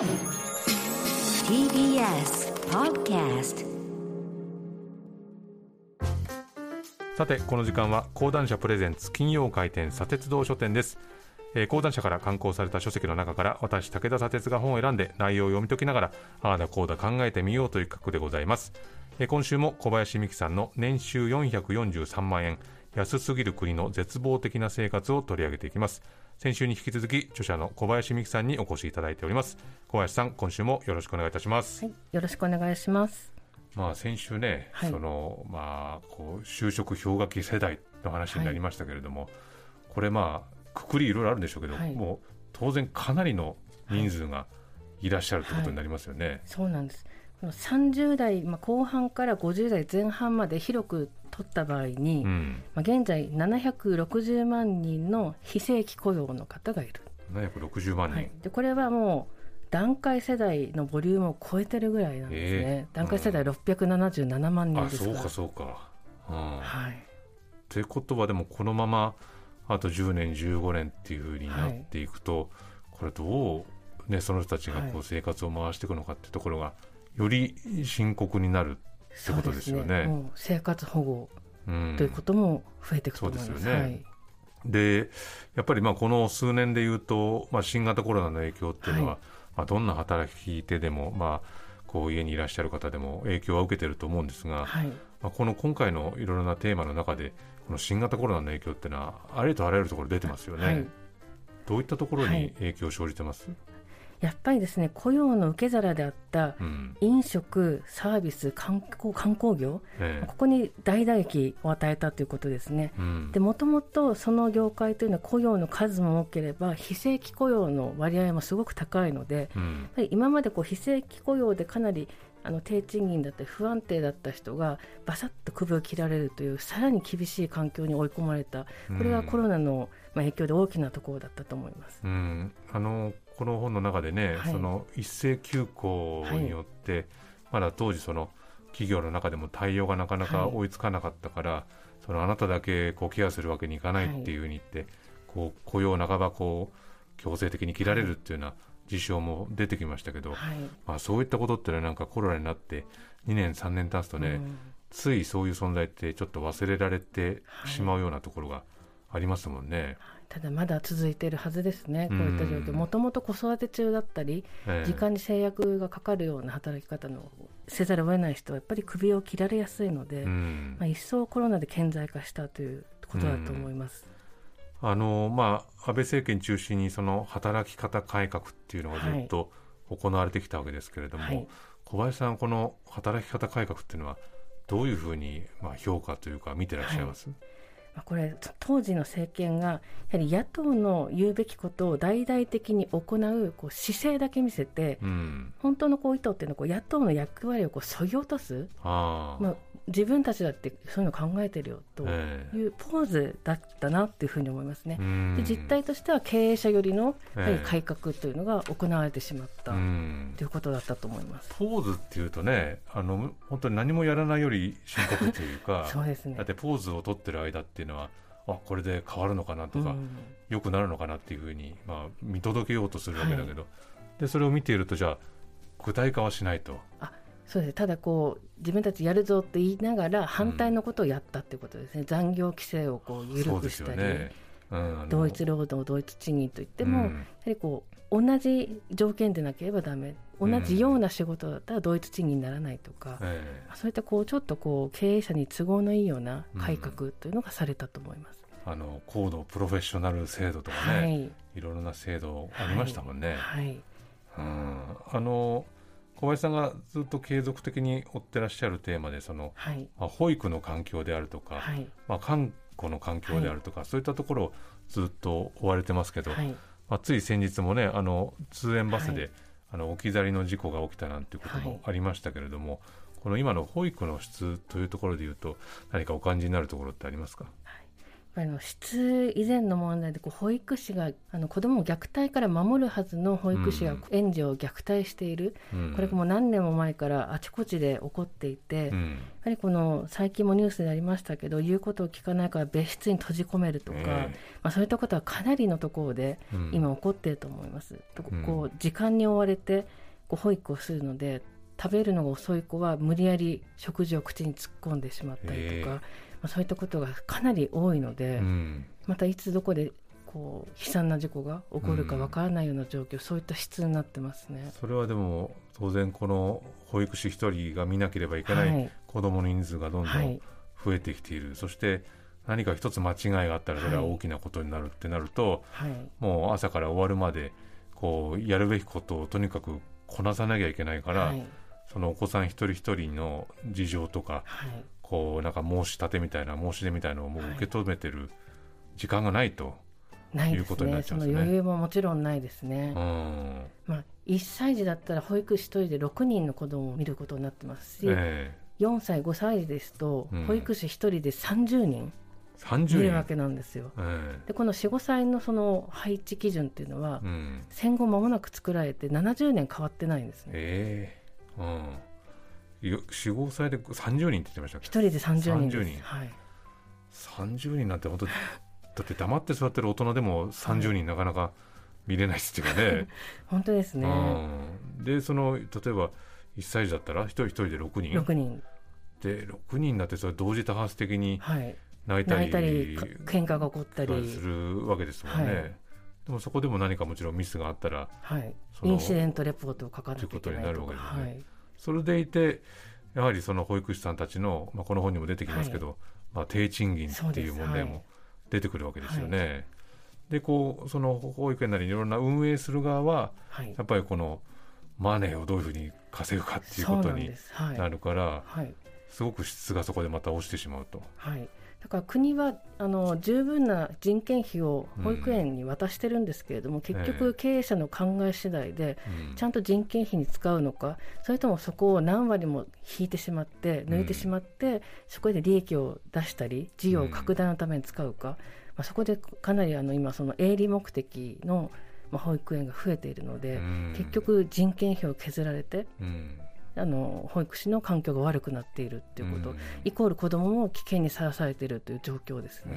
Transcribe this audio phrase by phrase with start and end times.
[0.00, 0.08] TBS
[2.70, 3.66] Podcast
[7.18, 10.96] さてこの時間は講談社プレゼンツ金曜回転砂鉄道書店です、
[11.54, 18.72] えー、講談社から刊行された書籍の中から私武田砂鉄が本を選んで内容を読み解きながらああだこうだ考えてみようという企画でございます、
[19.18, 22.58] えー、今週も小林美樹さんの年収443万円
[22.94, 26.02] 安すぎる国の絶望的な生活を取り上げていきます。
[26.42, 29.58] 先週に引き続き著者の小林美樹さんにお越しいただいております。
[29.88, 33.30] 小林さん今週もよろしくお願いいたします、はい、よろしくお願いします。
[33.74, 34.90] まあ先週ね、はい。
[34.90, 39.28] そのまあこう就職氷河期世代の話になりましたけれども、
[39.94, 41.94] これまあくくりいろいろあるんでしょうけど、はい。
[41.94, 43.56] もう当然かなりの
[43.90, 44.46] 人数が
[45.02, 45.10] い。
[45.10, 46.40] らっしゃるということになりますよね。
[46.46, 47.04] そうなんです。
[47.40, 57.00] この30代、まあ、後半から50代前半まで広く取った場合に、うん、まあ、現在760万人の非正規雇用の方がいる。
[57.32, 59.40] 760万人、はい、でこれはもう
[59.70, 62.60] 団塊世代のボリュームを超えてるぐらいなんですね。
[62.60, 65.22] えー団塊世代677万人あそうですから。
[65.22, 65.88] かそうか。
[66.28, 67.06] うんはい。
[67.68, 69.14] ということはでもこのまま
[69.68, 72.50] あと10年15年っていうふうになっていくと、
[72.90, 73.64] これど
[74.08, 76.74] う、ね、その人たちがこはう生活を回していくのかっていうところが
[77.16, 80.04] より深刻になるってことですよね。
[80.04, 81.28] そうもう生活保護
[81.66, 83.46] うんということも増えていくと思います。
[83.46, 84.04] そうですよねはい。
[84.66, 85.10] で
[85.54, 89.18] やっぱりまあこの数年でいうと、まあ、新型コロナの影響っていうのは、はい
[89.56, 91.48] まあ、どんな働き手でも、まあ、
[91.86, 94.86] こう家にいらっしゃる方でも影響は受けてると思うんですが、はい。
[95.22, 97.32] まあ、この今回のいろいろなテーマの中で
[97.66, 100.86] この新型コロナの影響っていうのはありとあらゆるところ出てますよね、はい
[101.66, 103.48] どういったところにはい影響を生じてます、
[104.20, 106.96] やっぱりですね、雇用の受け皿であったうん。
[107.00, 110.26] 飲食、サービス、観光観光業、ええ。
[110.26, 112.92] ここに大打撃を与えたということですね。
[112.98, 113.32] うん。
[113.32, 119.62] でもともとその業界というのは雇用の数も多ければ非正規雇用の割合もすごく高いので、うん。
[119.62, 122.06] やっぱり今までこう非正規雇用でかなり
[122.42, 128.66] あの低賃金だったり不安定だった人がバサッと首を切られるというさらに厳しい環境に追い込まれた。
[128.98, 132.00] これはコロナのまあ影響で大きなところだったと思います。
[132.04, 134.52] うん、あのこの本の中でね、はい。
[134.52, 137.06] その一斉休校によって、
[137.50, 138.28] まだ当時その
[138.66, 140.56] 企業の中でも対応がなかなかはい。
[140.56, 141.64] 追いつかなかったから、
[142.04, 144.92] そのあなただけこうケアするわけにいかないっていうふうに言って、
[145.26, 148.54] こう雇用を半ばこう強制的に切られるっていうような
[148.88, 150.58] 事象も出てきましたけど、はい。
[150.86, 152.84] まあ、そういったことってのはなんかコロナになって
[153.26, 154.58] 2年3年経つとね、うん。
[154.90, 158.64] ついそういう存在ってちょっと忘れられてしまうようなところが
[159.12, 159.96] ありますもんね。
[160.28, 164.86] ただまだ続いているはずですね、こういった状況、うんもともと子育て中だったり、ええ。
[164.86, 167.30] 時間に制約がかかるような働き方の
[167.66, 170.76] せざるを得ない人は、やっぱり首を切られやすいので、うん。
[170.78, 174.06] まあ、一層コロナで顕在化したということだと思います。
[174.82, 179.50] あのまあ、安倍政権中心にその働き方改革っていうのがずっと
[179.90, 181.48] 行われてきたわけですけれども、はい。
[181.84, 184.16] 小林さん、この働き方改革っていうのは
[184.68, 187.59] どういうふうにまあ評価というか見てらっしゃいます、まあ
[188.04, 189.80] これ、当時の政権が、や
[190.12, 199.54] はり野党の言うべきことを大々的に行うこう姿勢だけ見せて、うん、本当のこう意図っていうのはこう、野党の役割をこう削ぎ落とす、まあ、
[199.90, 202.56] 自分たちだってそういうの考えてるよとええ。
[202.56, 204.96] いうポーズだったなっていうふうに思いますね。
[204.98, 205.36] うん。
[205.36, 207.16] で実態としては経営者寄りの
[207.64, 210.34] 改革というのが行われてしまったうん。
[210.36, 211.54] ということだったと思います。
[211.58, 216.36] ポーズっていうとねあの本当に何もやらないより深刻というか そうですね。
[216.36, 218.08] だってポーズを取ってる間っていうのは
[218.46, 220.08] あこれで変わるのかなとか、うん。
[220.48, 223.66] 良くなるのかなっていうふうに、まあ、見届けようとするわけだけど、
[224.18, 225.18] でそれを見ているとじゃあ
[225.84, 226.80] 具体化はしないと。
[227.00, 227.12] あ
[227.50, 234.32] そうですただこう自分たちやるぞって言いながら反対のことをやったっていうことですね、残業規制をこう緩くしたり、よね。
[234.70, 235.06] うん。
[235.08, 237.04] 同一労働同一賃金といっても、うん。
[237.06, 240.14] やはりこう同じ条件でなければダメ。
[240.40, 248.40] 同じような仕事だったら同一賃金にならないとか、えそういったこうちょっとこう経営者に都合のいいような改革というのがされたと思います。
[248.44, 251.24] えあの高度プロフェッショナル制度とかね、、はい。
[251.56, 253.34] いろいろな制度ありましたもんね。
[253.36, 253.78] はい。
[254.38, 254.80] うん。
[255.12, 255.66] あの
[256.20, 259.88] 小林さんがずっと継続的に追ってらっしゃるテーマでその、はい。
[259.98, 261.86] まあ、保育の環境であるとか、はい。
[262.08, 264.52] まあ、看護の環境であるとか、そういったところを
[264.88, 266.48] ずっと追われてますけど、はい。
[266.88, 269.30] まあ、つい先日もねあの通園バスで、はい。
[269.72, 272.80] あの置き去りの事故が起きたなんていうこともありましたけれども、
[273.22, 275.56] この今の保育の質というところでいうと
[275.92, 277.46] 何かお感じになるところってありますか、
[278.34, 284.04] ぱりあの質以前の問題でこう保育士があの子どもを虐待から守るはずの保育士がうん。
[284.10, 285.92] 園児を虐待している、うん。
[285.94, 289.18] これがもう何年も前からあちこちで起こっていて、やうん。
[289.42, 296.38] はりこの最近もニュースでありましたけど言うことを聞かないから別室に閉じ込めるとか、えまあ、そういったことはかなりのところで
[296.72, 297.98] 今起こっていると思います。
[298.46, 299.86] こう時間に追われて
[300.28, 301.42] こう保育をするので
[301.82, 308.84] 食べるのが遅い子は無理やり食事を口に突っ込んでしまったりとか、ええまあ、そういったことがかなり多いので、うん。
[309.06, 309.92] またいつどこで
[310.26, 314.72] こう悲惨な事故が起こるかわからないような状況、そういった質になってますね。
[314.80, 318.90] それはでも当然この保育士一人が見なければいけないはい。
[319.06, 320.40] 子どもの人数がどんどんはい。
[320.82, 322.04] 増えてきている、そして
[322.46, 325.90] 何か一つ間違いがあったらそれは大きなことになるってなると、はい。
[326.20, 327.52] もう朝から終わるまで
[327.94, 331.44] こうやるべきことをとにかくこなさなきゃいけないから、はい
[331.92, 334.84] そのお子さん一人一人の事情とかはい。
[335.02, 338.30] こうなんか申し立てみたいな申し出みたいなのをもうはい受け止めてる
[338.96, 339.74] 時間がないと、
[340.32, 341.34] ないですいうことになっねそちゃうんですね。
[341.34, 342.92] の余裕ももちろんないですね。
[342.96, 343.66] うん。
[343.88, 350.44] まあ、1歳児だったら保育士1人で6人の子供を見ることになってますし、え4歳5歳児ですとうん。
[350.46, 352.12] 保育士1人で30人
[352.58, 352.98] え30人。
[352.98, 353.90] 見るわけなんですよ。
[353.98, 357.64] えでこの45歳のその配置基準っていうのは、えうん。
[357.70, 360.52] 戦後間もなく作られて70年変わってないんですね。
[360.54, 361.19] ええ
[361.60, 362.88] うん。
[362.88, 365.78] よ45歳で30人って言ってましたっ1け人で30人です。
[365.78, 366.00] 30人。
[366.02, 366.30] はい、
[367.12, 368.32] 30人なんて本当 だ
[369.02, 371.52] って黙って座ってる大人でも30人なかなか
[372.06, 373.08] 見れないっていうかね
[373.46, 374.08] 本当ですね。
[374.08, 376.10] うん、でその例えば
[376.56, 378.62] 1歳児だったら1人1人で6人？6人、
[379.20, 385.74] で6人だってそれ同時多発的にはい、泣いたり泣いたりか喧嘩が起こったり、するわけですもんね、はい
[386.30, 388.54] でもそこでも何かもちろんミスがあったらはい、
[388.84, 391.22] インシデントレポートを書かなきゃいけないということになるわけですね。
[391.22, 391.44] はい、
[391.76, 392.62] それでいて
[393.14, 395.98] やはりその保育士さんたちの、まあ、この本にも出てきますけど、
[396.32, 398.04] まあ、低賃金っていう問題も
[398.48, 399.66] 出てくるわけですよね。
[400.30, 403.74] でこうその保育園なりいろんな運営する側ははい。
[403.76, 404.40] やっぱりこの
[404.98, 407.32] マネーをどういうふうに稼ぐかっていうことに
[407.76, 408.72] なるからはい、
[409.08, 411.02] すごく質がそこでまた落ちてしまうと。
[411.16, 411.48] はい、
[411.80, 418.96] だから国はあの十分な人件費を保育園に渡してるんですけれども、結え局経営者の考え次第で
[419.30, 419.34] うん。
[419.34, 422.66] ちゃんと人件費に使うのかそれともそこを何割も
[422.98, 428.36] 引いてしまって抜いてしまって、そこで利益を出したり事業拡大のために使うか、ま
[428.78, 431.70] あ、そこでかなりあの今その営利目的の、
[432.10, 433.94] まあ、保育園が増えているので、うん。
[433.96, 436.38] 結局人件費を削られてうん
[436.80, 439.56] あの保育士の環境が悪くなっているっていうこと、うん。
[439.84, 442.72] イコール子どもも危険にさらされているという状況ですね。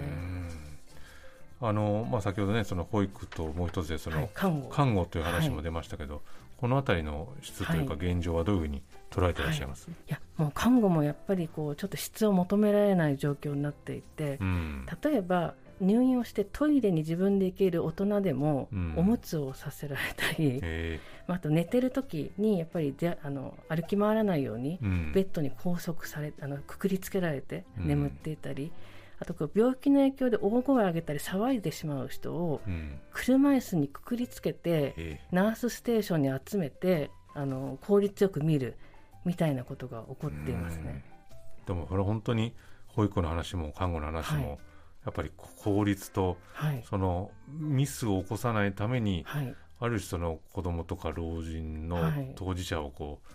[1.62, 1.68] うん。
[1.68, 4.68] あのまあ、先ほどねその保育ともう一つでその、はい、看護。
[4.68, 6.22] 看護という話も出ましたけど、
[6.58, 14.86] この辺りの質というかは現状はどういうふうに捉えていらっしゃいます、いやもう看護もやっぱりこうちょっと質を求められない状況になっていて、うん。
[15.04, 15.54] 例えば
[15.84, 18.94] 入院をしてトイレに自分で行ける大人でも、うん。
[18.98, 25.12] おむつをさせられたり、えまあ、あと寝てる時にやっぱりであの歩き回らないようにーうん。
[25.14, 27.88] ベッドに拘束されあのくくりつけられてうん。
[27.88, 28.72] 眠っていたり、
[29.20, 33.00] あとこう病気の影響で大声を上げたり騒いでしまう人をうん。
[33.12, 38.78] 車椅子にくくりつけてえナースステーションに集めてあの効率よく見る
[39.26, 41.04] みたいなことが起こっていますね。
[41.66, 42.54] ーでもこれ本当に
[42.88, 44.60] 保育の話も看護の話も、はい
[45.06, 49.56] やっぱり効率とはい、そのミスを起こさないためにはい。
[49.80, 52.32] ある種その子供とか老人のはい。
[52.36, 53.28] 当事者をこう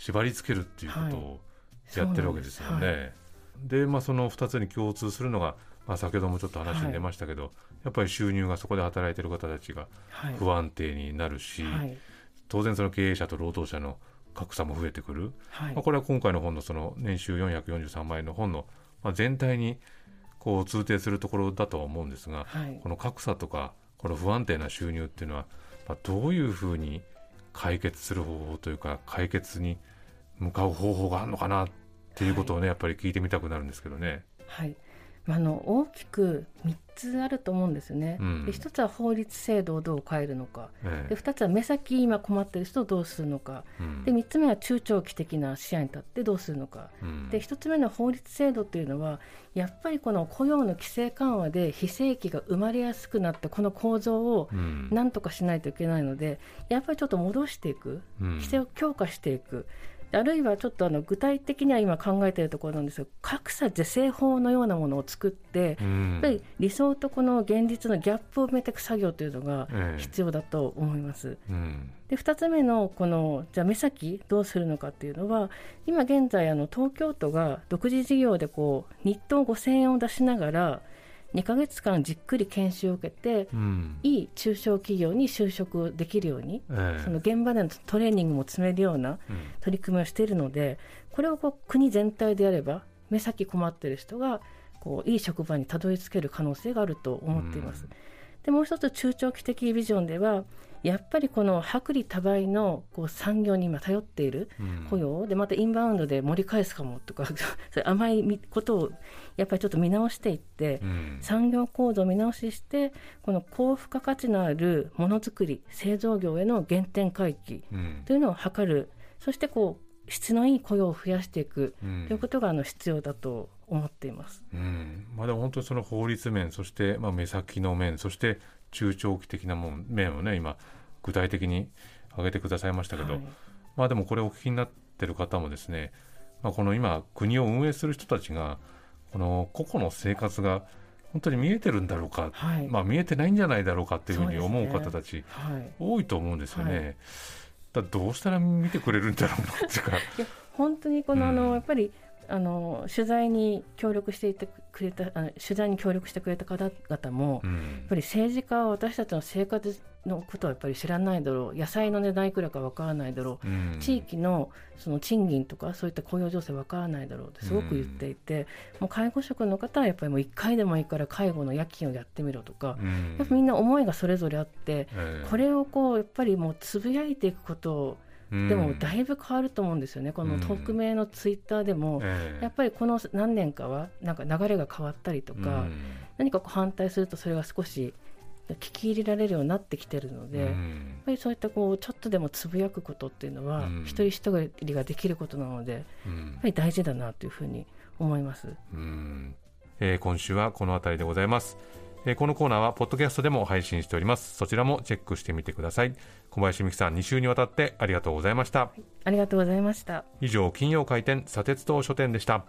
[0.00, 1.40] 縛り付けるっていうことを
[1.96, 3.12] やってるわけですよね。
[3.64, 5.56] でまあその2つに共通するのが、
[5.86, 7.50] まあ、先ほどもちょっと話に出ましたけど、
[7.84, 10.34] やっぱり収入がそこで働いてる方たちがはい。
[10.36, 11.96] 不安定になるし、はい。
[12.48, 13.98] 当然その経営者と労働者の
[14.34, 15.74] 格差も増えてくる、はい。
[15.74, 18.66] まあ、これは今回の本のその年収443万円の本の、
[19.02, 19.78] まあ、全体に
[20.46, 22.78] こう通底するところだとは思うんですが、はい。
[22.80, 25.46] この格差とかこの不安定な収入っていうのは、
[25.88, 27.02] まあ、どういうふうに
[27.52, 29.76] 解決する方法というか解決に
[30.38, 31.68] 向かう方法があるのかなっ
[32.14, 34.22] ていうことをね、やっぱり聞いてみたくなるんですけどね。
[34.46, 34.68] はい。
[34.68, 34.76] ま
[35.34, 38.16] あ、あの大きく3つあると思うんですよね。
[38.20, 38.46] うん。
[38.46, 40.70] で1つは法律制度をどう変えるのか。
[40.84, 41.14] ええ。
[41.14, 43.64] で2つは目先今困っている人をどうするのか。
[43.78, 44.04] うん。
[44.04, 46.88] で3つ目は中長期的な視野に立ってどうするのか。
[47.02, 47.28] うん。
[47.28, 49.20] で1つ目の法律制度っていうのは
[49.54, 54.88] やっぱりこの雇用の規制緩和で非正規が生まれやすくなってこの構造をうん。
[54.90, 58.02] なんとかしないといけないのでやっぱりちょっと戻していく。
[58.20, 58.30] うん。
[58.36, 59.66] 規制を強化していく。
[60.12, 66.12] あるいはちょっとあの具体的には今考えているところなんですが格差是正法のようなものを作って、うん。
[66.12, 70.00] やっぱり理想とこの現実のギャップを埋めていく作業というのがええ。
[70.00, 71.36] 必要だと思います。
[71.50, 71.90] うん。
[72.08, 75.50] で2つ目のこのじゃあ目先どうするのかっていうのは
[75.86, 80.82] 今現在あの東京都が独自事業でこう日当5000円を出しながら
[81.34, 83.98] 2ヶ月間じっくり研修を受けて、うん。
[84.02, 87.02] いい中小企業に就職できるように、ええ。
[87.04, 89.18] その現場でのトレーニングも積めるようなうん。
[89.60, 90.78] 取り組みをしているので
[91.10, 94.40] これをこう国全体でやれば目先困っている人が
[94.80, 97.86] こういい職場にたどり着ける可能性があると思っています。
[98.46, 100.44] でもう一つ中長期的ビジョンでは
[100.84, 104.86] やっぱりこの薄利多売のこう産業に今頼っているうん。
[104.88, 107.26] 雇用でまたインバウンドで盛り返すかもとか
[107.72, 108.90] そ甘いみことを
[109.36, 111.18] やっぱりちょっと見直していってうん。
[111.22, 118.02] 産業構造を見直ししてこの高付加価値のあるものづくり製造業への原点回帰うん。
[118.04, 118.88] というのを図る。
[119.18, 122.04] そしてこう質のいい雇用を増やしていくうん。
[122.06, 124.44] ということがあの必要だと思っています。
[124.52, 125.06] うん。
[125.16, 130.56] まあ、でも本当にその法律面そしてまあ目先の面そして中長期的なもん面をね今
[131.02, 131.68] 具体的に
[132.10, 133.22] 挙げてくださいましたけど、はい。
[133.76, 134.68] まあでもこれお聞きになっ
[134.98, 135.92] てる方もですね、
[136.42, 138.58] まあ、この今国を運営する人たちが
[139.12, 140.62] この個々の生活が
[141.12, 142.68] 本当に見えてるんだろうか、はい。
[142.68, 145.70] まあ、見えてないんじゃないだろうかっていうふうに思う方たちはい。
[145.78, 146.74] 多いと思うんですよね。
[146.76, 146.96] はい。
[147.72, 149.96] だどうしたら見てくれるんだろうなっていうか。
[149.96, 151.54] いや本当にこのあの、うん。
[151.54, 151.90] やっぱり
[152.28, 161.58] あの取材に協力していてくれたあの取材に協力してくれた方々も、やっうんぱり政治家は私たちの生活のことはやっぱり知らないだろう。
[161.58, 163.46] 野菜の値段いくらかわからないだろう。
[163.46, 163.76] うん。
[163.80, 168.46] 地域のその賃金とかそういった雇用情勢わからないだろうってすごく言っていて、
[168.78, 173.16] もう介護職の方はやっぱりもう1回でもいいから介護の夜勤をやってみろとか、うん。
[173.18, 175.26] やっぱみんな思いがそれぞれあって、ええ。
[175.28, 182.44] これをこうやっぱりもうつぶやいていくことをうんでもだいぶ変わると思うんですよね、この匿名のツイッターでも、ええ。
[182.44, 185.72] やっぱりこの何年かはなんか流れが変わったりとか、うん。
[186.18, 187.94] 何かこう反対するとそれが少し
[188.48, 193.82] 聞き入れられるようになってきてるので、やっうんぱりそういったこうちょっとでもつぶやくことっていうのは、うん。
[193.84, 197.64] 一人一人ができることなのでやっうんぱり大事だなというふうに
[197.98, 198.48] 思います。
[198.74, 199.34] うん。
[199.78, 201.56] えー今週はこの辺りでございます、
[202.08, 204.36] えーこのコーナーはポッドキャストでも配信しております。
[204.36, 205.92] そちらもチェックしてみてください。
[206.30, 208.70] 小林美樹さん2週にわたってありがとうございました。
[209.04, 210.04] ありがとうございました。
[210.20, 212.44] 以上金曜開店砂鉄道書店でした